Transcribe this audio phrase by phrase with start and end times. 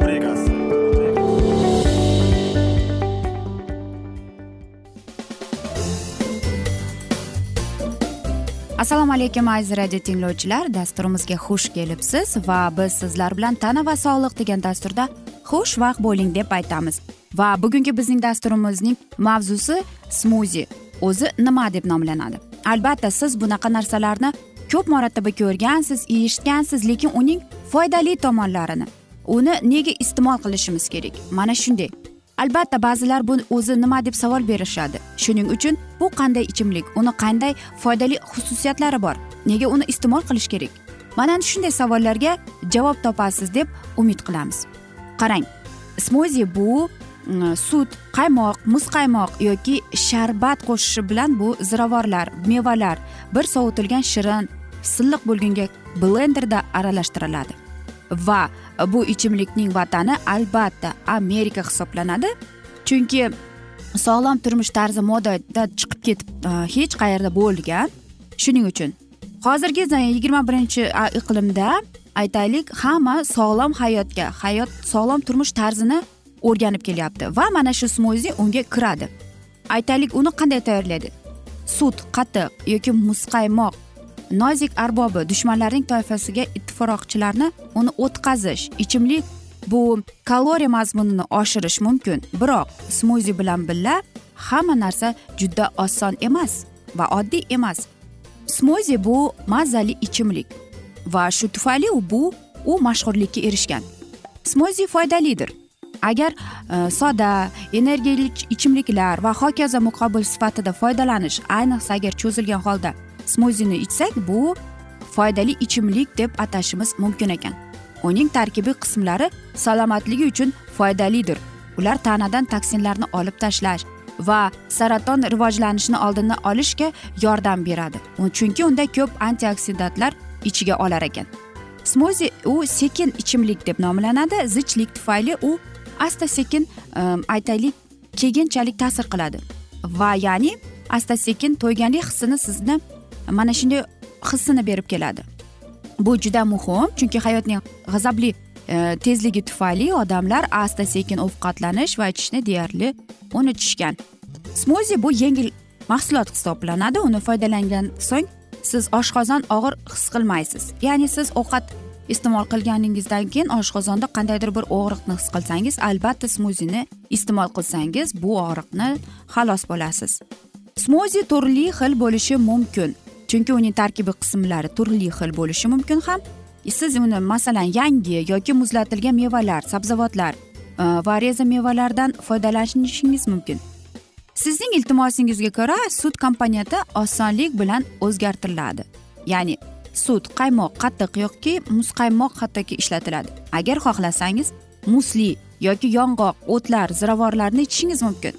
[0.00, 0.50] rubrikasi
[8.78, 10.74] assalomu alaykum aziz radio tinglovchilar.
[10.74, 15.08] Dasturimizga xush kelibsiz va biz sizlar bilan tana va sog'liq degan dasturda
[15.44, 17.00] xushvaqt bo'ling deb aytamiz.
[17.34, 20.66] Va bugungi bizning dasturimizning mavzusi smuzi
[21.00, 22.40] o'zi nima deb nomlanadi?
[22.64, 24.32] Albatta siz bunaqa narsalarni
[24.72, 27.40] ko'p marotaba ko'rgansiz eshitgansiz lekin uning
[27.72, 28.86] foydali tomonlarini
[29.36, 31.14] uni nega iste'mol qilishimiz kerak?
[31.30, 31.90] Mana shunday.
[32.42, 34.98] Albatta ba'zilar bu o'zi nima deb savol berishadi.
[35.16, 39.16] Shuning uchun bu qanday ichimlik uni qanday foydali xususiyatlari bor?
[39.46, 40.72] Nega uni iste'mol qilish kerak?
[41.16, 42.38] Mana shunday savollarga
[42.74, 44.66] javob topasiz deb umid qilamiz.
[45.20, 45.44] Qarang
[45.98, 46.88] smozi bu
[47.26, 52.98] mm, sut qaymoq muz qaymoq yoki sharbat qo'shishi bilan bu ziravorlar mevalar
[53.34, 54.48] bir sovutilgan shirin
[54.82, 55.66] silliq bo'lgunga
[56.02, 57.54] blenderda aralashtiriladi.
[58.10, 58.50] Va
[58.86, 62.26] bu ichimlikning vatani albatta amerika hisoblanadi.
[62.84, 63.30] Chunki
[63.96, 67.88] sog'lom turmush tarzi modada chiqib ketib e, hech qayerda bo'lgan.
[68.36, 68.92] Shuning uchun
[69.44, 70.82] hozirgi yigirma birinchi
[71.18, 71.82] iqlimda
[72.14, 76.02] aytaylik hamma sog'lom hayotga hayot sog'lom turmush tarzini
[76.42, 79.08] o'rganib kelyapti va mana shu smuzi unga kiradi.
[79.76, 81.08] Aytaylik uni qanday tayyorlaydi?
[81.76, 83.74] Sut qatiq yoki muzqaymoq?
[84.30, 89.24] Nozik arbobi dushmanlarning toifasiga ittifoqchilarni uni o'tkazish ichimlik
[89.66, 92.22] bu kaloriya mazmunini oshirish mumkin.
[92.40, 94.02] Biroq smuzi bilan birga
[94.34, 96.64] hamma narsa juda oson emas
[96.96, 97.86] va oddiy emas.
[98.46, 100.46] Smuzi bu mazali ichimlik
[101.06, 102.32] va shu tufayli bu
[102.66, 103.82] u mashhurlikka erishgan.
[104.44, 105.52] Smuzi foydalidir.
[106.02, 112.94] Agar e, soda energiyali ichimliklar va hokazo muqobil sifatida foydalanish ayniqsa agar cho'zilgan holda
[113.32, 114.54] smuzini ichsak bu
[115.14, 117.54] foydali ichimlik deb atashimiz mumkin ekan.
[118.02, 121.38] Uning tarkibiy qismlari salomatligi uchun foydalidir.
[121.78, 123.84] Ular tanadan toksinlarni olib tashlash
[124.18, 126.92] va saraton rivojlanishini oldini olishga
[127.22, 127.98] yordam beradi.
[128.32, 130.12] Chunki unda ko'p antioksidantlar
[130.44, 131.26] ichiga olar ekan.
[131.84, 135.58] Smuzi u sekin ichimlik deb nomlanadi zichlik tufayli u
[135.98, 137.74] asta sekin ehm, aytaylik
[138.16, 139.38] keyinchalik ta'sir qiladi.
[139.84, 140.56] Va ya'ni
[140.90, 142.80] asta sekin to'yganlik hissini sizni
[143.30, 143.84] mana shunday
[144.32, 145.22] hissini berib keladi.
[145.98, 147.60] Bu juda muhim chunki hayotning
[147.92, 148.34] g'azabli
[148.68, 152.94] e, tezligi tufayli odamlar asta sekin ovqatlanish va ichishni deyarli
[153.34, 153.96] unutishgan.
[154.54, 155.50] Smuzi bu yengil
[155.88, 158.26] mahsulot hisoblanadi uni foydalangan so'ng
[158.62, 160.64] siz oshqozon og'ir his qilmaysiz.
[160.82, 161.64] Ya'ni siz ovqat
[162.12, 166.86] iste'mol qilganingizdan keyin oshqozonda qandaydir bir og'riqni his qilsangiz albatta smuzini
[167.16, 168.88] iste'mol qilsangiz bu og'riqni
[169.34, 170.12] xalos bo'lasiz.
[170.84, 172.96] Smuzi turli xil bo'lishi mumkin.
[173.30, 176.20] Chunki uning tarkibiy qismlari turli xil bo'lishi mumkin ham.
[176.68, 183.58] E, siz uni masalan yangi yoki muzlatilgan mevalar sabzavotlar e, va reza mevalardan foydalanishingiz mumkin.
[184.34, 188.84] Sizning iltimosingizga ko'ra sut komponenti osonlik bilan o'zgartiriladi.
[189.32, 189.56] Ya'ni
[190.04, 193.28] sut qaymoq qatiq yoki muzqaymoq hattoki ishlatiladi.
[193.58, 194.48] Agar xohlasangiz
[194.86, 198.34] musli yoki yong'oq o'tlar ziravorlarni ichishingiz mumkin.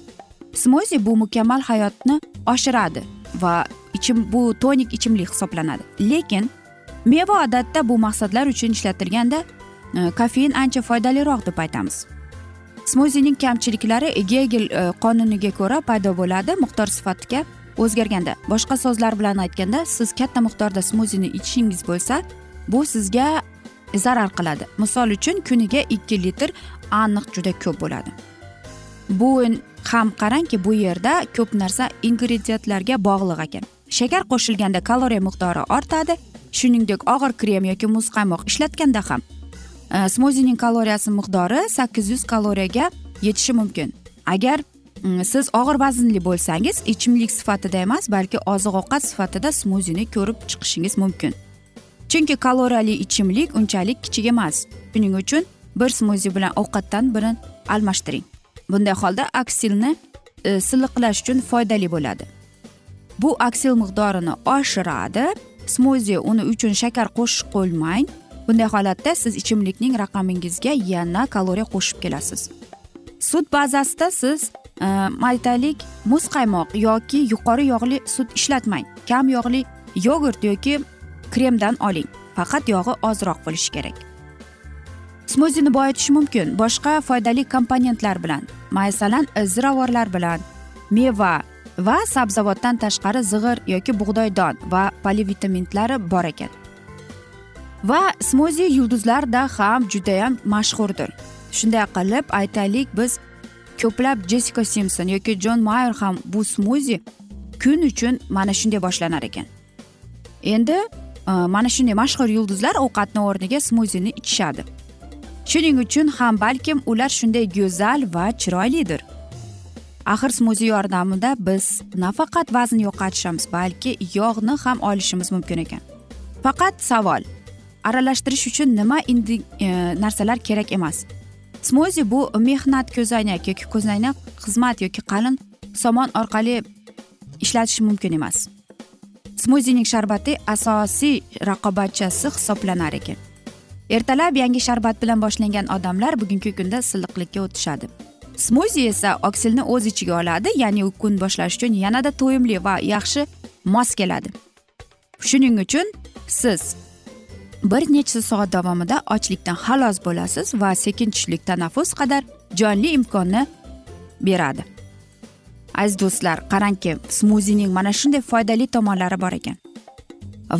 [0.62, 3.02] Smozi bu mukammal hayotni oshiradi
[3.42, 3.54] va
[3.94, 5.82] ichim bu tonik ichimlik hisoblanadi.
[6.00, 6.50] Lekin
[7.04, 9.44] meva odatda bu maqsadlar uchun ishlatilganda
[9.94, 12.06] e, kofein ancha foydaliroq deb aytamiz.
[12.86, 17.44] Smuzining kamchiliklari gegel e, qonuniga ko'ra paydo bo'ladi miqdor sifatiga
[17.78, 18.36] o'zgarganda.
[18.48, 22.22] Boshqa so'zlar bilan aytganda siz katta miqdorda smuzini ichishingiz bo'lsa
[22.68, 23.42] bu sizga
[23.94, 24.66] zarar qiladi.
[24.78, 26.52] Misol uchun kuniga ikki litr
[26.90, 28.10] aniq juda ko'p bo'ladi.
[29.10, 29.30] Bu
[29.90, 33.64] ham qarangki bu yerda ko'p narsa ingrediyentlarga bog'liq ekan.
[33.98, 36.14] Shakar qo'shilganda kaloriya miqdori ortadi
[36.58, 39.20] shuningdek og'ir krem yoki muzqaymoq ishlatganda ham.
[39.96, 42.90] E, Smuzining kaloriyasi miqdori sakkiz yuz kaloriyaga
[43.22, 43.92] yetishi mumkin.
[44.26, 44.58] Agar
[45.32, 51.32] siz og'ir vaznli bo'lsangiz ichimlik sifatida emas balki oziq ovqat sifatida smuzini ko'rib chiqishingiz mumkin.
[52.10, 54.66] Chunki kaloriyali ichimlik unchalik kichik emas.
[54.92, 55.44] Shuning uchun
[55.76, 57.36] bir smuzi bilan ovqatdan birini
[57.68, 58.24] almashtiring.
[58.70, 59.96] Bunday holda aksilni
[60.44, 62.41] e, silliqlash uchun foydali bo'ladi.
[63.18, 65.26] Bu aksil miqdorini oshiradi.
[65.66, 68.06] Smuzi uni uchun shakar qo'shib qo'ymang.
[68.46, 72.50] Bunday holatda siz ichimlikning raqamingizga yana kaloriya qo'shib kelasiz.
[73.20, 74.50] Sut bazasida siz
[74.80, 74.86] e,
[75.24, 75.78] maytalik
[76.12, 78.86] muzqaymoq yoki yuqori yog'li sut ishlatmang.
[79.08, 80.80] Kam yog'li yogurt yoki
[81.30, 82.08] kremdan oling.
[82.36, 83.96] Faqat yog'i ozroq bo'lishi kerak.
[85.26, 86.58] Smuzini boyitish mumkin.
[86.58, 90.40] Boshqa foydali komponentlar bilan masalan ziravorlar bilan
[90.90, 91.42] meva
[91.86, 96.50] va sabzavotdan tashqari zig'ir yoki bug'doy don va polivitaminlari bor ekan.
[97.84, 101.10] Va smuzi yulduzlarda ham judayam mashhurdir.
[101.52, 103.18] Shunday qilib aytaylik biz
[103.82, 107.00] ko'plab jessika simson yoki jon mayer ham bu smuzi
[107.62, 109.46] kun uchun mana shunday boshlanar ekan.
[110.42, 110.78] Endi
[111.28, 114.62] e, mana shunday mashhur yulduzlar ovqatni o'rniga smuzini ichishadi.
[115.50, 119.00] Shuning uchun ham balkim ular shunday go'zal va chiroylidir.
[120.06, 125.80] Axir smuzi yordamida biz nafaqat vazn yo'qotishamiz balki yog'ni ham olishimiz mumkin ekan.
[126.42, 127.22] Faqat savol
[127.84, 129.68] aralashtirish uchun nima indi e,
[130.00, 131.04] narsalar kerak emas?
[131.62, 135.38] Smuzi bu mehnat ko'zoynak yoki ko'zoynak xizmat yoki qalin
[135.74, 136.62] somon orqali
[137.40, 138.48] ishlatish mumkin emas.
[139.36, 143.16] Smuzining sharbati asosiy raqobatchisi hisoblanar ekan.
[143.90, 148.11] Ertalab yangi sharbat bilan boshlangan odamlar bugungi kunda silliqlikka o'tishadi.
[148.36, 153.26] Smuzi esa oksilni o'z ichiga oladi ya'ni kun boshlash uchun yanada to'yimli va yaxshi
[153.64, 154.28] mos keladi.
[155.20, 155.86] Shuning uchun
[156.26, 156.76] siz
[157.64, 162.22] bir necha soat davomida ochlikdan xalos bo'lasiz va sekin tushlik tanaffus qadar
[162.56, 163.46] jonli imkonni
[164.20, 164.64] beradi.
[165.74, 169.56] Aziz do'stlar qarangki smuzining mana shunday foydali tomonlari bor ekan.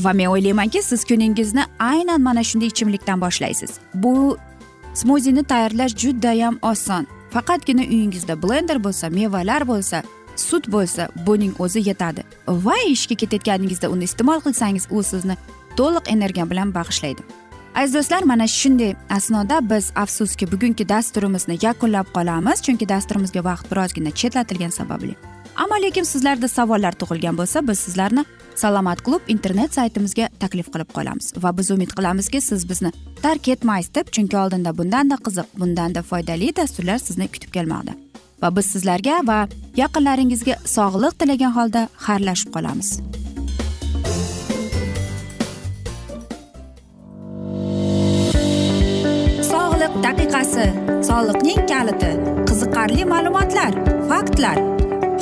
[0.05, 3.71] Va men o'ylaymanki siz kuningizni aynan mana shunday ichimlikdan boshlaysiz.
[3.95, 4.39] Bu
[4.95, 7.07] smuzini tayyorlash judayam oson.
[7.35, 10.03] Faqatgina uyingizda blender bo'lsa mevalar bo'lsa
[10.37, 12.23] sut bo'lsa buning o'zi yetadi.
[12.49, 15.37] Va ishga ketayotganingizda uni iste'mol qilsangiz u sizni
[15.77, 17.23] to'liq energiya bilan bag'ishlaydi.
[17.75, 24.11] Aziz do'stlar mana shunday asnoda biz afsuski bugungi dasturimizni yakunlab qolamiz chunki dasturimizga vaqt birozgina
[24.11, 25.15] chetlatilgani sababli.
[25.57, 28.25] Ammo lekin sizlarda savollar tug'ilgan bo'lsa biz sizlarni
[28.57, 33.95] salomat klub internet saytimizga taklif qilib qolamiz va biz umid qilamizki siz bizni tark etmaysiz
[33.95, 37.95] deb chunki oldinda bundanda qiziq bundanda foydali dasturlar sizni kutib kelmoqda.
[38.43, 39.39] Va biz sizlarga va
[39.77, 42.91] yaqinlaringizga sog'lik tilagan holda xayrlashib qolamiz.
[49.53, 50.67] Sog'liq daqiqasi
[51.09, 52.13] soliqning kaliti
[52.51, 53.73] qiziqarli ma'lumotlar
[54.11, 54.82] faktlar.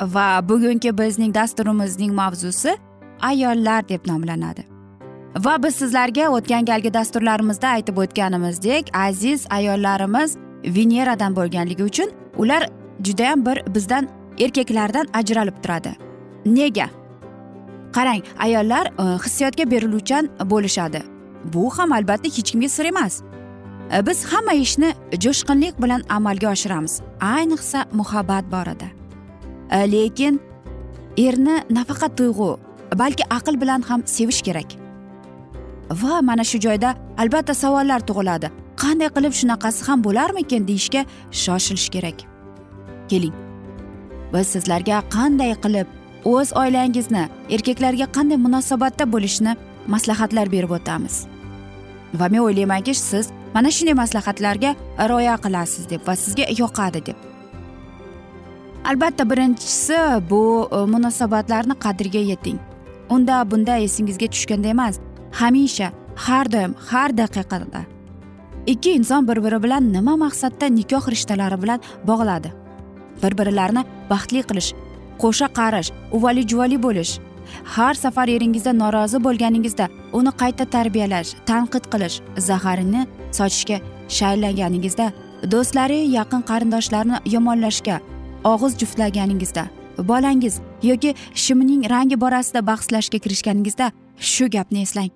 [0.00, 2.76] Va bugungi bizning dasturimizning mavzusi
[3.20, 4.64] ayollar deb nomlanadi.
[5.44, 12.68] Va biz sizlarga o'tgan galgi dasturlarimizda aytib o'tganimizdek aziz ayollarimiz veneradan bo'lganligi uchun ular
[13.04, 15.92] judayam bir bizdan erkaklardan ajralib turadi.
[16.46, 16.88] Nega?
[17.92, 21.02] Qarang ayollar e, hissiyotga beriluvchan bo'lishadi.
[21.54, 23.22] Bu ham albatta hech kimga sir emas.
[23.92, 27.00] E, biz hamma ishni jo'shqinlik bilan amalga oshiramiz.
[27.20, 28.95] Ayniqsa muhabbat borida.
[29.76, 30.40] Э, lekin
[31.18, 32.50] erni nafaqat tuyg'u
[33.00, 34.70] balki aql bilan ham sevish kerak.
[36.00, 36.90] Va mana shu joyda
[37.22, 38.48] albatta savollar tug'iladi.
[38.82, 41.02] Qanday qilib shunaqasi ham bo'larmikin deyishga
[41.42, 42.18] shoshilish kerak.
[43.10, 43.36] Keling.
[44.32, 45.86] Biz sizlarga qanday qilib
[46.32, 49.52] o'z oilangizni erkaklarga qanday munosabatda bo'lishni
[49.94, 51.14] maslahatlar berib o'tamiz?
[52.18, 54.70] Va men o'ylaymanki siz mana shunday maslahatlarga
[55.10, 57.35] rioya qilasiz deb va sizga yoqadi deb.
[58.90, 59.98] Albatta birinchisi
[60.30, 62.58] bu e, munosabatlarni qadriga yeting.
[63.10, 64.98] Unda bunda esingizga tushganda emas
[65.32, 67.82] hamisha har doim har daqiqada.
[68.66, 72.50] Ikki inson bir biri bilan nima maqsadda nikoh rishtalari bilan bog'ladi?
[73.22, 74.70] Bir birlarini baxtli qilish
[75.22, 77.18] qo'sha qarish uvali juvali bo'lish
[77.64, 79.86] har safar eringizda norozi bo'lganingizda
[80.18, 82.16] uni qayta tarbiyalash tanqid qilish
[82.48, 83.06] zaharini
[83.38, 83.78] sochishga
[84.18, 85.06] shaylaganingizda
[85.52, 87.96] do'stlari yaqin qarindoshlarni yomonlashga
[88.52, 89.64] og'iz juftlaganingizda
[90.10, 95.10] bolangiz yoki shimining rangi borasida bahslashga kirishganingizda shu gapni eslang.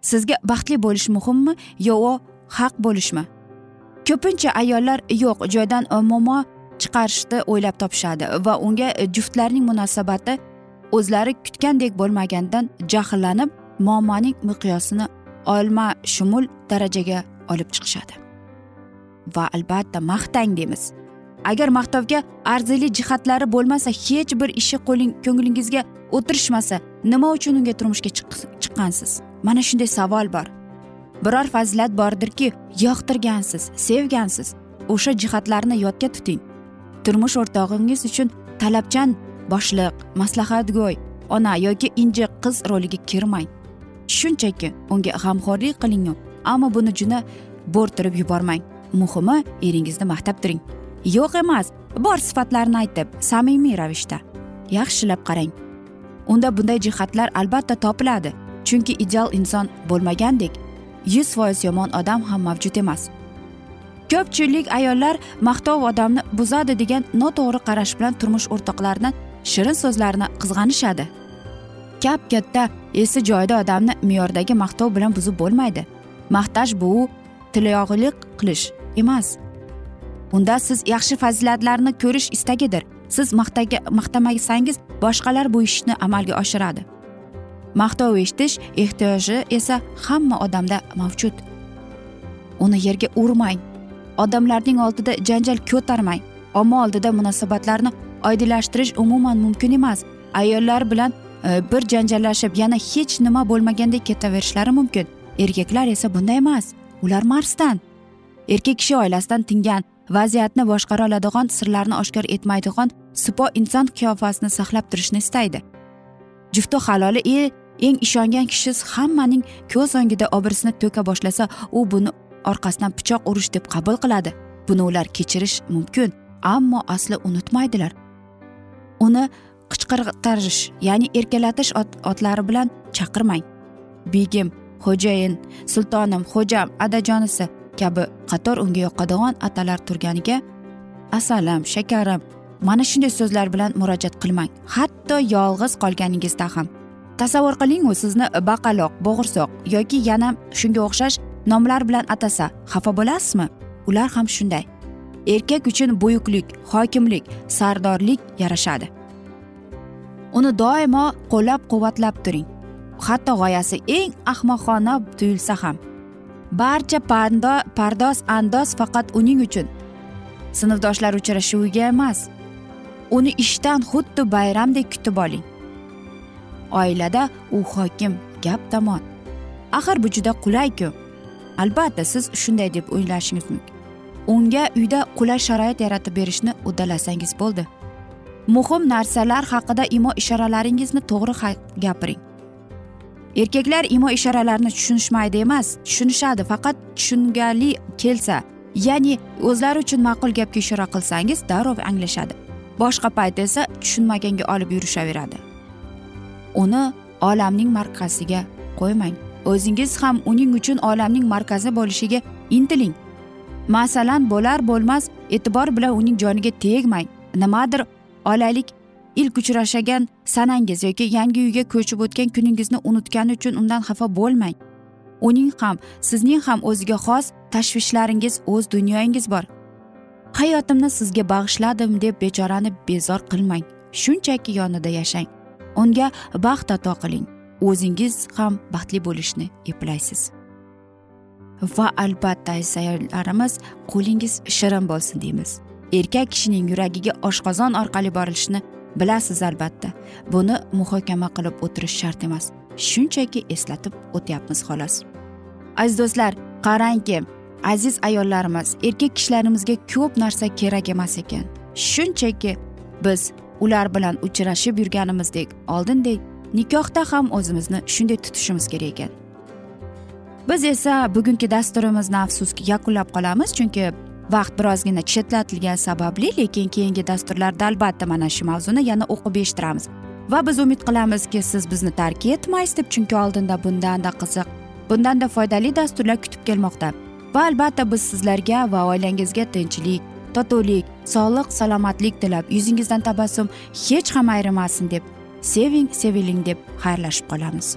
[0.00, 2.18] Sizga baxtli bo'lish muhimmi yo
[2.48, 3.24] haq bo'lishmi?
[4.08, 6.44] Ko'pincha ayollar yo'q joydan e, momo
[6.82, 10.38] chiqarishni o'ylab topishadi va unga e, juftlarning munosabati
[10.92, 13.50] o'zlari kutgandek bo'lmaganidan jahllanib
[13.86, 15.06] muammoning miqyosini
[15.46, 18.14] olma shumul darajaga olib chiqishadi.
[19.36, 20.92] Va albatta maqtang deymiz.
[21.44, 25.82] Agar maqtovga arzirli jihatlari bo'lmasa hech bir ishi qo'ling ko'nglingizga
[26.12, 28.10] o'tirishmasa nima uchun unga turmushga
[28.62, 29.20] chiqqansiz?
[29.42, 30.46] Mana shunday savol bor.
[31.24, 34.54] Biror fazilat bordirki yoqtirgansiz sevgansiz
[34.88, 36.40] o'sha jihatlarni yodga tuting.
[37.04, 38.28] Turmush o'rtog'ingiz uchun
[38.62, 39.14] talabchan
[39.52, 40.96] boshliq maslahatgo'y
[41.36, 43.48] ona yoki injiq qiz roliga kirmang.
[44.16, 46.14] Shunchaki unga g'amxo'rlik qilingu
[46.52, 47.18] ammo buni juda
[47.74, 48.62] bo'rttirib yubormang.
[49.00, 50.60] Muhimi eringizni maqtab turing.
[51.04, 54.18] Yo'q emas bor sifatlarini aytib samimiy ravishda.
[54.70, 55.52] Yaxshilab qarang.
[56.26, 58.32] Unda bunday jihatlar albatta topiladi
[58.64, 60.52] chunki ideal inson bo'lmagandek
[61.06, 63.08] yuz foiz yomon odam ham mavjud emas.
[64.10, 69.14] Ko'pchilik ayollar maqtov odamni buzadi degan noto'g'ri qarash bilan turmush o'rtoqlaridan
[69.44, 71.04] shirin so'zlarni qizg'anishadi.
[72.02, 75.86] Kap katta esi joyida odamni me'yordagi maqtov bilan buzib bo'lmaydi.
[76.36, 77.08] Maqtash bu
[77.52, 78.64] tilyog'lik qilish
[78.96, 79.36] emas.
[80.32, 82.82] Bunda siz yaxshi fazilatlarni ko'rish istagidir.
[83.08, 86.84] Siz maqtaga maqtamasangiz boshqalar bu ishni amalga oshiradi.
[87.74, 91.32] Maqtov eshitish ehtiyoji esa hamma odamda mavjud.
[92.60, 93.58] Uni yerga urmang.
[94.18, 96.20] Odamlarning oldida janjal ko'tarmang.
[96.54, 97.90] Omma oldida munosabatlarni
[98.24, 100.04] oydinlashtirish umuman mumkin emas.
[100.34, 101.12] Ayollar bilan
[101.44, 105.06] e, bir janjallashib yana hech nima bo'lmagandek ketaverishlari mumkin.
[105.38, 106.72] Erkaklar esa bunday emas.
[107.02, 107.80] Ular marsdan.
[108.48, 109.84] Erkak kishi oilasidan tingan
[110.16, 112.90] vaziyatni boshqara oladigan sirlarni oshkor etmaydigan
[113.22, 115.62] sipo inson qiyofasini saqlab turishni istaydi.
[116.54, 117.22] Jufti haloli
[117.88, 122.10] eng ishongan kishi hammaning ko'z o'ngida obrisini to'ka boshlasa u buni
[122.50, 124.30] orqasidan pichoq urish deb qabul qiladi.
[124.68, 126.12] Buni ular kechirish mumkin
[126.42, 127.92] ammo asli unutmaydilar.
[129.06, 129.24] Uni
[129.70, 131.70] qichqirtirish ya'ni erkalatish
[132.10, 133.44] otlari bilan chaqirmang.
[134.12, 134.48] Begim
[134.84, 135.34] xo'jayin
[135.72, 137.44] sultonim xo'jam adajonisi
[137.80, 140.36] kabi qator unga yoqadigan atalar turganiga
[141.18, 142.20] asalim shakarim
[142.62, 144.50] mana shunday so'zlar bilan murojaat qilmang.
[144.74, 146.66] Hatto yolg'iz qolganingizda ham.
[147.20, 151.16] Tasavvur qiling u sizni baqaloq bo'g'irsoq yoki yana shunga o'xshash
[151.50, 153.46] nomlar bilan atasa xafa bo'lasizmi?
[153.88, 154.64] Ular ham shunday.
[155.34, 158.86] Erkak uchun buyuklik hokimlik sardorlik yarashadi.
[160.38, 162.46] Uni doimo qo'llab quvvatlab turing.
[163.06, 165.76] Hatto g'oyasi eng ahmoqona tuyulsa ham.
[166.52, 169.68] Barcha pando pardoz andoz faqat uning uchun.
[170.52, 172.28] Sinfdoshlar uchrashuviga emas
[173.10, 175.44] uni ishdan xuddi bayramdek kutib oling.
[176.70, 179.00] Oilada u hokim gap tamom.
[179.72, 180.92] Axir bu juda qulayku.
[181.58, 183.74] Albatta siz shunday deb o'ylashingiz mumkin.
[184.26, 187.66] Unga uyda qulay sharoit yaratib berishni uddalasangiz bo'ldi.
[188.46, 191.54] Muhim narsalar haqida imo ishoralaringizni to'g'ri
[191.84, 192.29] gapiring.
[193.36, 196.44] Erkaklar imo ishoralarini tushunishmaydi emas tushunishadi.
[196.44, 198.42] Faqat tushungali kelsa
[198.74, 202.34] ya'ni o'zlari uchun ma'qul gapga ishora qilsangiz darrov anglashadi.
[202.78, 205.36] Boshqa payt esa tushunmaganga olib yurishaveradi.
[206.54, 206.82] Uni
[207.20, 208.40] olamning markaziga
[208.80, 209.14] qo'ymang.
[209.44, 212.94] O'zingiz ham uning uchun olamning markazi bo'lishiga intiling.
[213.68, 217.06] Masalan bo'lar bo'lmas e'tibor bilan uning joniga tegmang.
[217.34, 217.80] Nimadir
[218.24, 218.68] olaylik
[219.16, 224.56] ilk uchrashagan sanangiz yoki yangi uyga ko'chib o'tgan kuningizni unutgani uchun undan xafa bo'lmang.
[225.20, 229.44] Uning ham sizning ham o'ziga xos tashvishlaringiz o'z dunyoyingiz bor.
[230.32, 233.64] Hayotimni sizga bag'ishladim deb bechorani bezor qilmang.
[233.92, 235.26] Shunchaki yonida yashang.
[235.76, 237.26] Unga baxt ato qiling.
[237.60, 240.30] O'zingiz ham baxtli bo'lishni eplaysiz.
[241.76, 243.58] Va albatta aziz
[243.92, 245.60] qo'lingiz shirin bo'lsin deymiz.
[245.92, 248.60] Erkak kishining yuragiga oshqozon orqali borilishini
[248.96, 249.92] bilasiz albatta.
[250.32, 252.50] Buni muhokama qilib o'tirish shart emas.
[252.76, 255.02] Shunchaki eslatib o'tyapmiz xolos.
[255.76, 257.22] Aziz do'stlar qarangki
[257.62, 261.44] aziz ayollarimiz erkak kishilarimizga ko'p narsa kerak emas ekan.
[261.74, 262.56] Shunchaki
[263.04, 266.20] biz ular bilan uchrashib yurganimizdek oldindek
[266.54, 269.10] nikohda ham o'zimizni shunday tutishimiz kerak ekan.
[270.48, 273.92] Biz esa bugungi dasturimizni afsuski yakunlab qolamiz chunki
[274.32, 279.88] vaqt birozgina chetlatilgani sababli lekin keyingi dasturlarda albatta mana shu mavzuni yana o'qib eshittiramiz.
[280.30, 284.46] Va biz umid qilamizki siz bizni tark etmaysiz deb chunki oldinda bundanda qiziq
[284.90, 286.92] bundanda foydali dasturlar kutib kelmoqda.
[287.34, 290.02] Va albatta biz sizlarga va oilangizga tinchlik
[290.34, 293.48] totuvlik sog'lik salomatlik tilab yuzingizdan tabassum
[293.86, 295.02] hech ham ayrimasin deb
[295.42, 297.76] seving seviling deb xayrlashib qolamiz.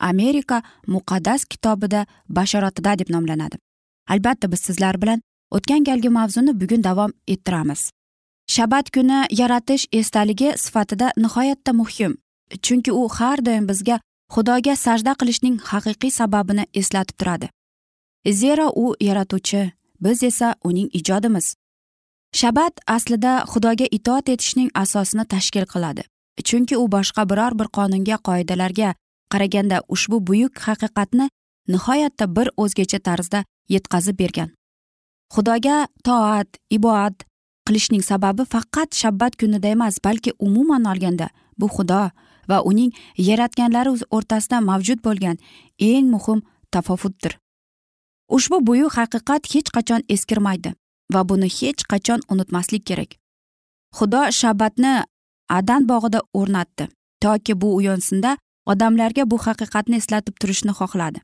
[0.00, 3.56] amerika muqaddas kitobida bashoratida deb nomlanadi.
[4.08, 7.90] Albatta biz sizlar bilan o'tgan galgi mavzuni bugun davom ettiramiz.
[8.46, 12.16] Shabat kuni yaratish esdaligi sifatida nihoyatda muhim
[12.62, 14.00] chunki u har doim bizga
[14.34, 17.48] xudoga sajda qilishning haqiqiy sababini eslatib turadi.
[18.40, 21.54] Zero u yaratuvchi biz esa uning ijodimiz.
[22.32, 26.02] Shabat aslida xudoga itoat etishning asosini tashkil qiladi
[26.44, 28.94] chunki u boshqa biror bir qonunga qoidalarga
[29.32, 31.26] qaraganda ushbu buyuk haqiqatni
[31.72, 34.50] nihoyatda bir o'zgacha tarzda yetkazib bergan.
[35.34, 37.16] Xudoga toat iboat
[37.66, 42.02] qilishning sababi faqat shabbat kunida emas balki umuman olganda bu xudo
[42.50, 42.90] va uning
[43.28, 45.36] yaratganlari o'rtasida mavjud bo'lgan
[45.78, 46.42] eng muhim
[46.74, 47.38] tafovutdir.
[48.36, 50.74] Ushbu buyuk haqiqat hech qachon eskirmaydi
[51.14, 53.10] va buni hech qachon unutmaslik kerak.
[53.96, 54.92] Xudo shabbatni
[55.58, 56.84] adan bog'ida o'rnatdi
[57.22, 58.36] toki bu uyonsinda
[58.72, 61.20] odamlarga bu haqiqatni eslatib turishni xohladi.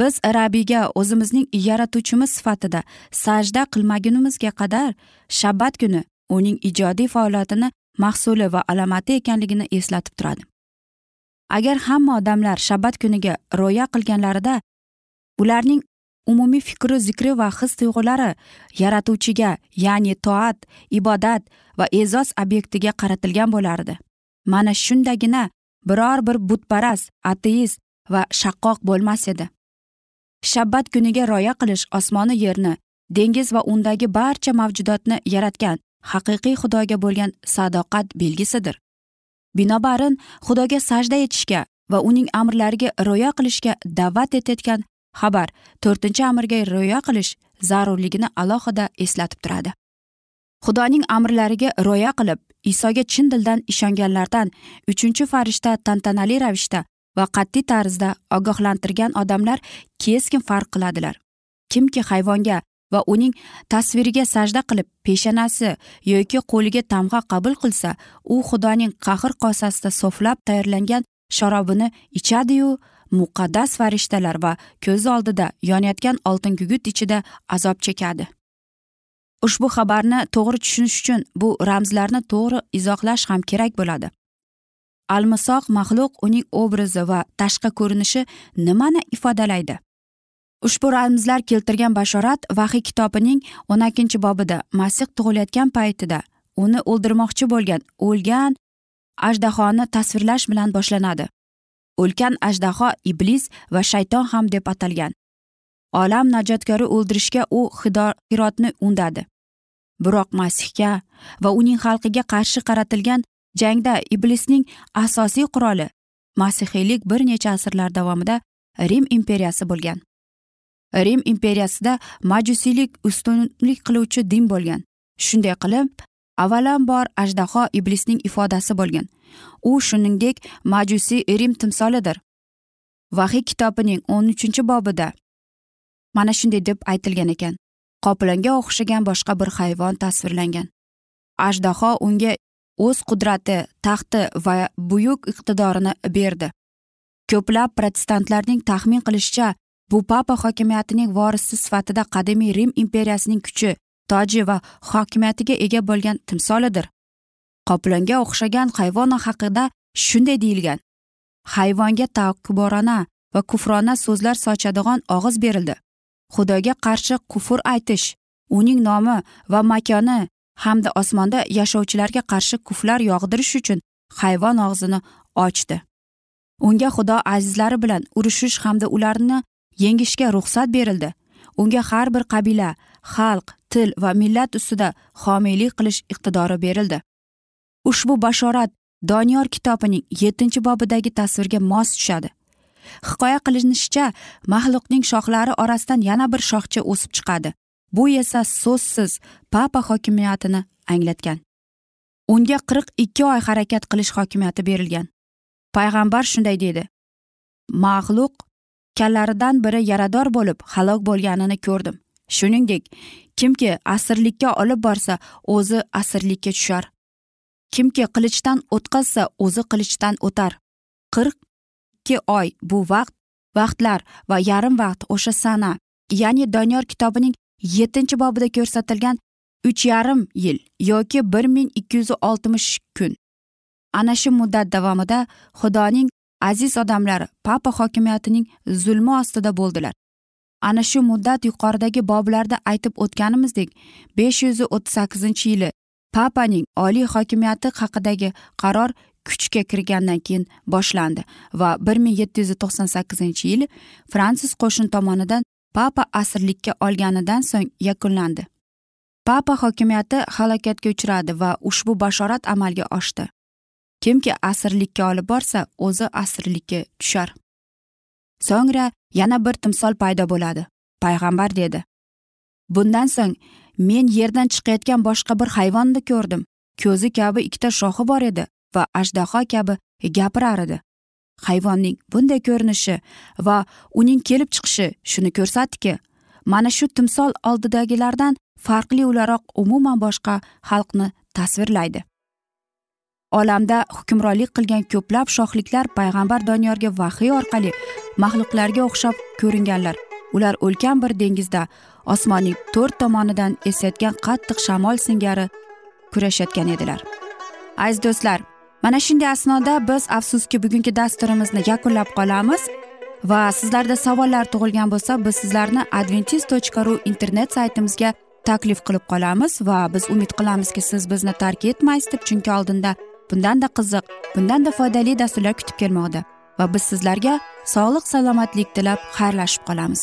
[0.00, 4.94] Biz rabiyga o'zimizning yaratuvchimiz sifatida sajda qilmagunimizga qadar
[5.40, 6.02] shabbat kuni
[6.36, 7.68] uning ijodiy faoliyatini
[8.04, 10.42] mahsuli va alomati ekanligini eslatib turadi.
[11.50, 14.60] Agar hamma odamlar shabbat kuniga rioya qilganlarida
[15.42, 15.82] ularning
[16.26, 18.30] umumiy fikri zikri va his tuyg'ulari
[18.82, 20.58] yaratuvchiga ya'ni toat
[20.90, 21.42] ibodat
[21.78, 23.94] va e'zoz obyektiga qaratilgan bo'lardi.
[24.52, 25.48] Mana shundagina
[25.88, 27.78] biror bir butparast ateist
[28.10, 29.48] va shaqqoq bo'lmas edi.
[30.50, 32.76] Shabbat kuniga rioya qilish osmonu yerni
[33.10, 35.78] dengiz va undagi barcha mavjudotni yaratgan
[36.12, 38.76] haqiqiy xudoga bo'lgan sadoqat belgisidir.
[39.56, 44.84] Binobarin xudoga sajda etishga va uning amrlariga rioya qilishga da'vat etayotgan
[45.20, 45.48] xabar
[45.82, 47.34] to'rtinchi amirga rioya qilish
[47.70, 49.72] zarurligini alohida eslatib turadi.
[50.64, 52.40] Xudoning amrlariga rioya qilib
[52.72, 54.48] isoga chin dildan ishonganlardan
[54.92, 56.80] uchinchi farishta tantanali ravishda
[57.16, 59.58] va qat'iy tarzda ogohlantirgan odamlar
[60.02, 61.14] keskin farq qiladilar.
[61.72, 62.58] Kimki hayvonga
[62.92, 63.34] va uning
[63.72, 65.70] tasviriga sajda qilib peshanasi
[66.12, 67.90] yoki qo'liga tamg'a qabul qilsa
[68.34, 71.02] u xudoning qahr qosasida so'flab tayyorlangan
[71.36, 72.70] sharobini ichadiyu
[73.18, 74.52] muqaddas farishtalar va
[74.84, 77.22] ko'z oldida yonayotgan oltin gugut ichida
[77.56, 78.24] azob chekadi.
[79.46, 84.10] Ushbu xabarni to'g'ri tushunish uchun bu ramzlarni to'g'ri izohlash ham kerak bo'ladi.
[85.16, 88.26] Almisoq maxluq uning obrazi va tashqi ko'rinishi
[88.66, 89.78] nimani ifodalaydi?
[90.66, 93.40] Ushbu ramzlar keltirgan bashorat vahiy kitobining
[93.72, 96.18] o'n ikkinchi bobida masih tug'ilayotgan paytida
[96.64, 98.56] uni o'ldirmoqchi bo'lgan o'lgan
[99.28, 101.26] ajdahoni tasvirlash bilan boshlanadi.
[102.02, 105.12] Ulkan ajdaho iblis va shayton ham deb atalgan.
[105.92, 107.70] Olam najotkori o'ldirishga u
[108.30, 109.26] hirotni undadi.
[110.00, 111.00] Biroq masihga
[111.42, 113.24] va uning xalqiga qarshi qaratilgan
[113.60, 115.88] jangda iblisning asosiy quroli
[116.36, 118.40] masihiylik bir necha asrlar davomida
[118.78, 119.98] rim imperiyasi bo'lgan.
[120.94, 124.80] Rim imperiyasida majusiylik ustunlik qiluvchi din bo'lgan.
[125.18, 125.88] Shunday qilib
[126.36, 129.06] avvalambor ajdaho iblisning ifodasi bo'lgan.
[129.62, 132.16] U shuningdek majusiy rim timsolidir.
[133.12, 135.12] Vahiy kitobining o'n uchinchi bobida
[136.18, 137.54] mana shunday deb aytilgan ekan.
[138.04, 140.66] Qoplonga o'xshagan boshqa bir hayvon tasvirlangan.
[141.48, 142.32] Ajdaho unga
[142.86, 144.54] o'z qudrati taxti va
[144.90, 146.48] buyuk iqtidorini berdi.
[147.30, 149.54] Ko'plab protestantlarning taxmin qilishicha
[149.90, 153.70] bu papa hokimiyatining vorisi sifatida qadimiy rim imperiyasining kuchi
[154.10, 154.56] toji va
[154.90, 156.86] hokimiyatiga ega bo'lgan timsolidir.
[157.68, 159.64] Qoplonga o'xshagan hayvon haqida
[160.06, 160.78] shunday deyilgan
[161.56, 162.98] hayvonga takborona
[163.34, 165.74] va kufrona so'zlar sochadigan og'iz berildi.
[166.34, 168.06] Xudoga qarshi kufr aytish
[168.58, 169.16] uning nomi
[169.52, 170.18] va makoni
[170.64, 173.78] hamda osmonda yashovchilarga qarshi kuflar yog'dirish uchun
[174.20, 174.98] hayvon og'zini
[175.46, 175.76] ochdi.
[176.68, 179.42] Unga xudo azizlari bilan urushish hamda ularni
[179.84, 181.12] yengishga ruxsat berildi.
[181.60, 182.74] Unga har bir qabila
[183.14, 184.88] xalq til va millat ustida
[185.22, 186.98] homiylik qilish iqtidori berildi.
[187.90, 188.70] Ushbu bashorat
[189.10, 192.28] doniyor kitobining yettinchi bobidagi tasvirga mos tushadi.
[193.08, 194.06] Hikoya qilinishicha
[194.52, 197.52] maxluqning shoxlari orasidan yana bir shoxcha o'sib chiqadi.
[197.92, 199.20] Bu esa so'zsiz
[199.50, 201.38] papa hokimiyatini anglatgan.
[202.28, 205.06] Unga qirq ikki oy harakat qilish hokimiyati berilgan.
[205.74, 206.82] Payg'ambar shunday dedi
[207.72, 208.34] maxluq
[208.98, 211.96] kallaridan biri yarador bo'lib halok bo'lganini ko'rdim.
[212.28, 212.84] Shuningdek
[213.36, 216.84] kimki asirlikka olib borsa o'zi asirlikka tushar.
[217.74, 220.58] Kimki qilichdan o'tkazsa o'zi qilichdan o'tar.
[221.14, 221.36] Qirq
[222.08, 223.14] ikki oy bu vaqt
[223.56, 225.76] vaqtlar va yarim vaqt o'sha sana
[226.12, 229.18] ya'ni doniyor kitobining yettinchi bobida ko'rsatilgan
[229.68, 233.12] uch yarim yil yoki bir ming ikki yuz oltmish kun.
[233.92, 235.26] Ana shu muddat davomida
[235.60, 236.08] xudoning
[236.40, 239.92] aziz odamlari papa hokimiyatining zulmi ostida bo'ldilar.
[240.62, 243.68] Ana shu muddat yuqoridagi boblarda aytib o'tganimizdek
[244.16, 245.70] besh yuz o'ttiz sakkizinchi yili
[246.14, 248.90] papaning oliy hokimiyati haqidagi qaror
[249.28, 251.22] kuchga kirgandan keyin boshlandi
[251.60, 253.62] va bir ming yetti yuz to'qson sakkizinchi yil
[254.12, 255.42] fransuz qo'shin tomonidan
[255.78, 258.46] papa asirlikka olganidan so'ng yakunlandi.
[259.28, 263.28] Papa hokimiyati halokatga uchradi va ushbu bashorat amalga oshdi.
[264.02, 267.34] Kimki asirlikka olib borsa o'zi asirlikka tushar.
[268.48, 270.66] So'ngra yana bir timsol paydo bo'ladi.
[271.02, 271.84] Payg'ambar dedi.
[272.68, 273.34] Bundan so'ng
[273.78, 276.42] men yerdan chiqayotgan boshqa bir hayvonni ko'rdim.
[276.82, 278.46] Ko'zi kabi ikkita shoxi bor edi.
[278.74, 279.78] Va ajdaho kabi
[280.18, 280.78] gapirar edi
[281.46, 282.98] hayvonning bunday ko'rinishi
[283.48, 283.56] va
[284.02, 285.94] uning kelib chiqishi shuni ko'rsatdiki
[286.54, 292.02] mana shu timsol oldidagilardan farqli o'laroq umuman boshqa xalqni tasvirlaydi.
[293.38, 297.72] Olamda hukmronlik qilgan ko'plab shohliklar payg'ambar doniyorga vahiy orqali
[298.24, 299.96] maxluqlarga o'xshab ko'ringanlar.
[300.36, 301.66] Ular ulkan bir dengizda
[302.14, 305.46] osmonning to'rt tomonidan esayotgan qattiq shamol singari
[306.12, 307.00] kurashayotgan edilar.
[307.76, 308.40] Aziz do'stlar
[308.82, 312.62] mana shunday asnoda biz afsuski bugungi dasturimizni yakunlab qolamiz
[313.24, 318.12] va sizlarda savollar tug'ilgan bo'lsa biz sizlarni adventis tochka ru internet saytimizga
[318.48, 322.94] taklif qilib qolamiz va biz umid qilamizki siz bizni tark etmaysiz deb chunki oldinda
[323.30, 324.04] bundanda qiziq
[324.36, 326.24] bundanda foydali dasturlar kutib kelmoqda
[326.58, 327.34] va biz sizlarga
[327.74, 330.02] sog'lik salomatlik tilab xayrlashib qolamiz.